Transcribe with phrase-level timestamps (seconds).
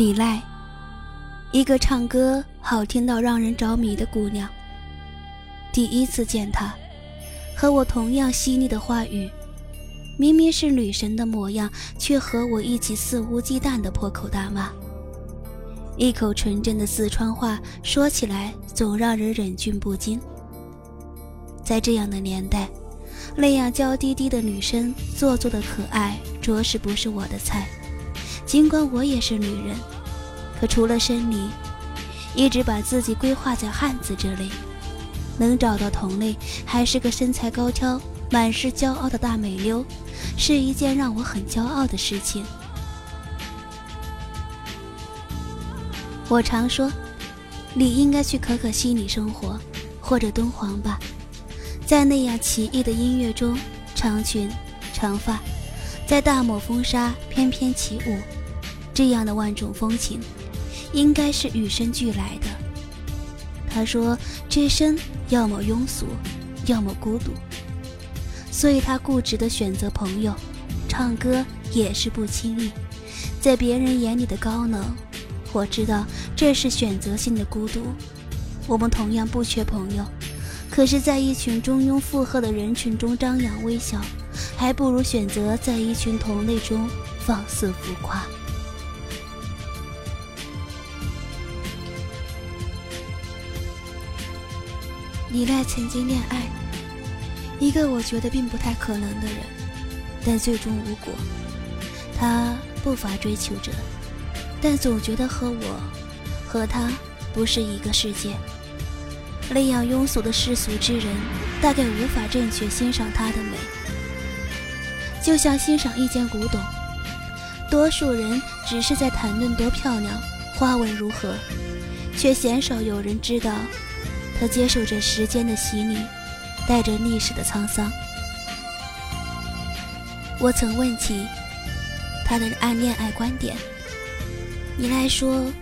[0.00, 0.40] 李赖，
[1.52, 4.48] 一个唱歌好听到让人着迷的姑娘。
[5.74, 6.74] 第一次见她，
[7.54, 9.30] 和我同样犀利的话语，
[10.16, 14.70] 明明是女神的模样，却和我一起肆无忌惮的破口大骂。
[15.98, 20.18] 一口纯正的四川话，说起来总让人忍俊不禁。
[21.62, 22.70] 在这样的年代，
[23.36, 27.68] 那样娇滴滴的女生，做作的可爱，着实不是我的菜。
[28.50, 29.76] 尽管我也是女人，
[30.60, 31.50] 可除了生理，
[32.34, 34.50] 一直把自己规划在汉子这类，
[35.38, 36.34] 能找到同类，
[36.66, 39.84] 还是个身材高挑、满是骄傲的大美妞，
[40.36, 42.44] 是一件让我很骄傲的事情。
[46.28, 46.90] 我常说，
[47.72, 49.56] 你应该去可可西里生活，
[50.00, 50.98] 或者敦煌吧，
[51.86, 53.56] 在那样奇异的音乐中，
[53.94, 54.50] 长裙、
[54.92, 55.38] 长发，
[56.04, 58.18] 在大漠风沙翩翩起舞，
[59.00, 60.20] 这样的万种风情，
[60.92, 62.48] 应该是与生俱来的。
[63.66, 64.14] 他说，
[64.46, 64.94] 这生
[65.30, 66.04] 要么庸俗，
[66.66, 67.32] 要么孤独，
[68.52, 70.34] 所以他固执地选择朋友，
[70.86, 72.70] 唱歌也是不轻易，
[73.40, 74.84] 在别人眼里的高冷。
[75.50, 76.04] 我知道
[76.36, 77.80] 这是选择性的孤独，
[78.66, 80.04] 我们同样不缺朋友，
[80.70, 83.98] 可是，在一群中庸附和的人群中张扬微笑，
[84.58, 86.86] 还不如选择在一群同类中
[87.20, 88.22] 放肆浮夸。
[95.32, 96.42] 李赖曾经恋爱
[97.60, 99.36] 一个我觉得并不太可能的人，
[100.24, 101.12] 但最终无果，
[102.18, 103.70] 他不乏追求者。
[104.62, 105.80] 但总觉得和我，
[106.46, 106.90] 和他
[107.32, 108.30] 不是一个世界。
[109.50, 111.06] 那样庸俗的世俗之人，
[111.62, 113.56] 大概无法正确欣赏她的美，
[115.24, 116.60] 就像欣赏一件古董。
[117.70, 120.14] 多数人只是在谈论多漂亮，
[120.56, 121.34] 花纹如何，
[122.16, 123.52] 却鲜少有人知道，
[124.40, 125.98] 他接受着时间的洗礼，
[126.66, 127.92] 带着历史的沧桑。
[130.38, 131.26] 我曾问起
[132.24, 133.54] 他的暗恋爱观点。
[134.78, 135.52] 你来说，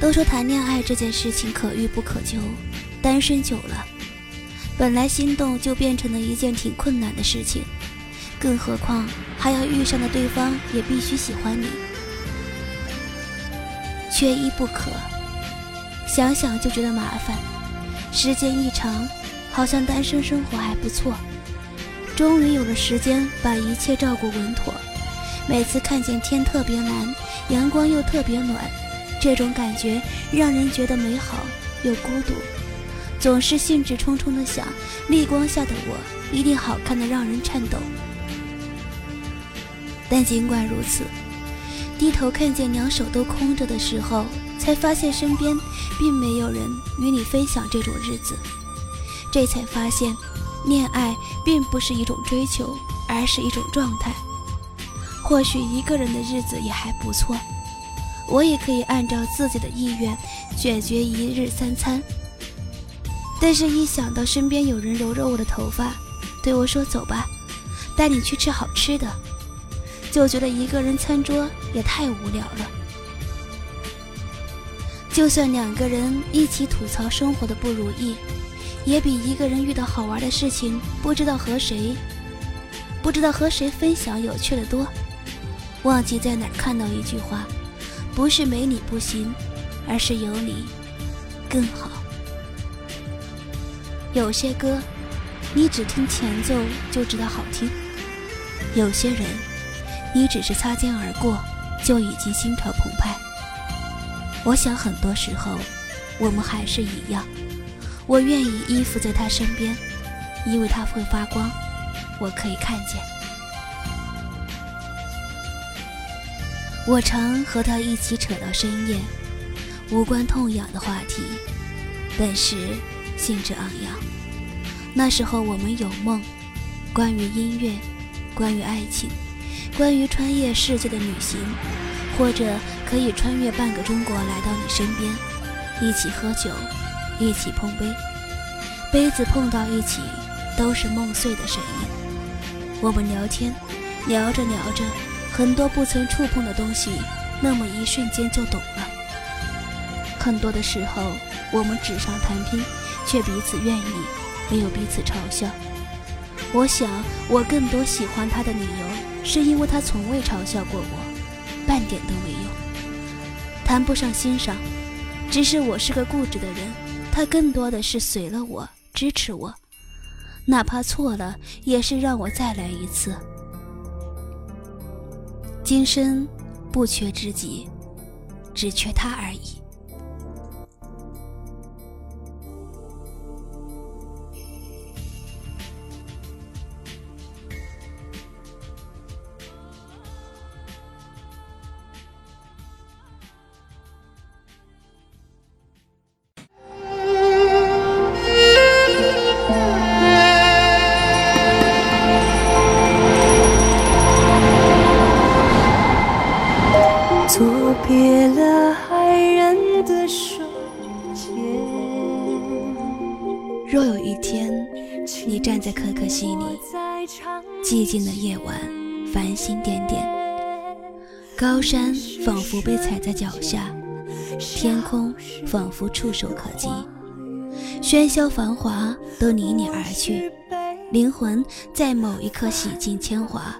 [0.00, 2.38] 都说谈恋爱这件事情可遇不可求，
[3.00, 3.86] 单身久了，
[4.76, 7.62] 本来心动就变成了一件挺困难的事情，
[8.40, 9.06] 更何况
[9.38, 11.68] 还要遇上的对方也必须喜欢你，
[14.12, 14.90] 缺一不可。
[16.14, 17.34] 想想就觉得麻烦，
[18.12, 19.08] 时间一长，
[19.50, 21.14] 好像单身生活还不错，
[22.14, 24.74] 终于有了时间把一切照顾稳妥。
[25.48, 27.14] 每次看见天特别蓝，
[27.48, 28.62] 阳光又特别暖，
[29.22, 31.38] 这种感觉让人觉得美好
[31.82, 32.34] 又孤独，
[33.18, 34.68] 总是兴致冲冲的想，
[35.08, 35.96] 逆光下的我
[36.30, 37.78] 一定好看的让人颤抖。
[40.10, 41.04] 但尽管如此，
[41.98, 44.26] 低头看见两手都空着的时候，
[44.62, 45.58] 才发现身边
[45.98, 48.38] 并没有人与你分享这种日子，
[49.32, 50.16] 这才发现，
[50.66, 52.78] 恋爱并不是一种追求，
[53.08, 54.12] 而是一种状态。
[55.20, 57.36] 或许一个人的日子也还不错，
[58.28, 60.16] 我也可以按照自己的意愿
[60.56, 62.00] 解决一日三餐。
[63.40, 65.92] 但是，一想到身边有人揉揉我的头发，
[66.40, 67.26] 对我说“走吧，
[67.96, 69.08] 带你去吃好吃的”，
[70.12, 72.81] 就觉得一个人餐桌也太无聊了。
[75.12, 78.16] 就算两个人一起吐槽生活的不如意，
[78.86, 81.94] 也比一个人遇到好玩的事情不知道和谁
[83.02, 84.86] 不知道和谁分享有趣的多。
[85.82, 87.44] 忘记在哪看到一句话，
[88.14, 89.34] 不是没你不行，
[89.86, 90.64] 而是有你
[91.48, 91.90] 更好。
[94.14, 94.78] 有些歌，
[95.54, 96.54] 你只听前奏
[96.90, 97.68] 就知道好听；
[98.74, 99.22] 有些人，
[100.14, 101.38] 你只是擦肩而过
[101.84, 103.14] 就已经心潮澎湃。
[104.44, 105.56] 我想很多时候，
[106.18, 107.24] 我们还是一样。
[108.06, 109.76] 我愿意依附在他身边，
[110.46, 111.48] 因为他会发光，
[112.20, 113.00] 我可以看见。
[116.84, 118.96] 我常和他一起扯到深夜，
[119.90, 121.22] 无关痛痒的话题，
[122.18, 122.56] 但是
[123.16, 123.94] 兴致昂扬。
[124.92, 126.20] 那时候我们有梦，
[126.92, 127.70] 关于音乐，
[128.34, 129.08] 关于爱情，
[129.76, 131.38] 关于穿越世界的旅行，
[132.18, 132.44] 或者
[132.84, 135.12] 可以穿越半个中国来到你身边，
[135.80, 136.50] 一起喝酒，
[137.18, 137.86] 一起碰杯，
[138.92, 140.00] 杯子碰到一起
[140.56, 141.88] 都是梦碎的声音。
[142.80, 143.54] 我们聊天，
[144.06, 144.84] 聊着聊着，
[145.32, 146.90] 很多不曾触碰的东西，
[147.40, 148.88] 那么一瞬间就懂了。
[150.18, 151.02] 很多的时候，
[151.52, 152.62] 我们纸上谈兵，
[153.06, 153.92] 却彼此愿意，
[154.50, 155.48] 没有彼此嘲笑。
[156.52, 156.88] 我想，
[157.28, 161.11] 我更多喜欢他的理由，是因为他从未嘲笑过我，
[161.72, 163.64] 半点都没用。
[163.64, 164.54] 谈不上欣赏，
[165.30, 166.70] 只是我是个固执的人，
[167.10, 169.54] 他更多的是随了我，支持我。
[170.44, 171.34] 哪怕错了，
[171.64, 173.16] 也是让我再来一次。
[175.64, 176.28] 今生
[176.70, 177.66] 不缺知己，
[178.52, 179.61] 只缺他而已。
[207.72, 210.06] 告别了爱人的
[213.66, 214.68] 若有一天，
[215.26, 216.44] 你站在可可西里，
[217.64, 218.60] 寂静的夜晚，
[219.10, 220.06] 繁星点点，
[221.34, 221.94] 高山
[222.26, 223.74] 仿佛被踩在脚下，
[224.38, 225.14] 天空
[225.46, 226.68] 仿佛触手可及，
[227.80, 230.30] 喧嚣繁华都离你而去，
[230.90, 231.42] 灵魂
[231.72, 233.56] 在某一刻洗尽铅华，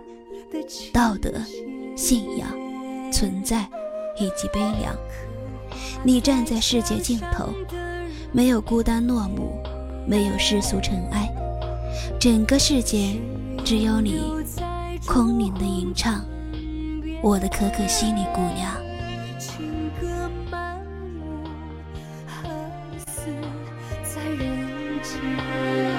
[0.92, 1.32] 道德、
[1.96, 2.46] 信仰、
[3.10, 3.66] 存在。
[4.22, 4.96] 以及悲凉，
[6.02, 7.52] 你站在世界尽头，
[8.32, 9.60] 没有孤单落幕。
[10.04, 11.32] 没有世俗尘埃，
[12.18, 13.14] 整个世界
[13.64, 14.20] 只有你
[15.06, 16.24] 空灵的吟唱，
[17.22, 18.74] 我的可可西里姑娘。
[19.38, 20.76] 情歌满
[21.20, 21.44] 目，
[22.26, 22.50] 何
[23.06, 23.30] 似
[24.02, 25.91] 在人间？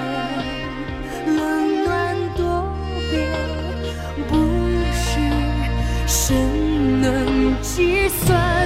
[8.26, 8.63] 算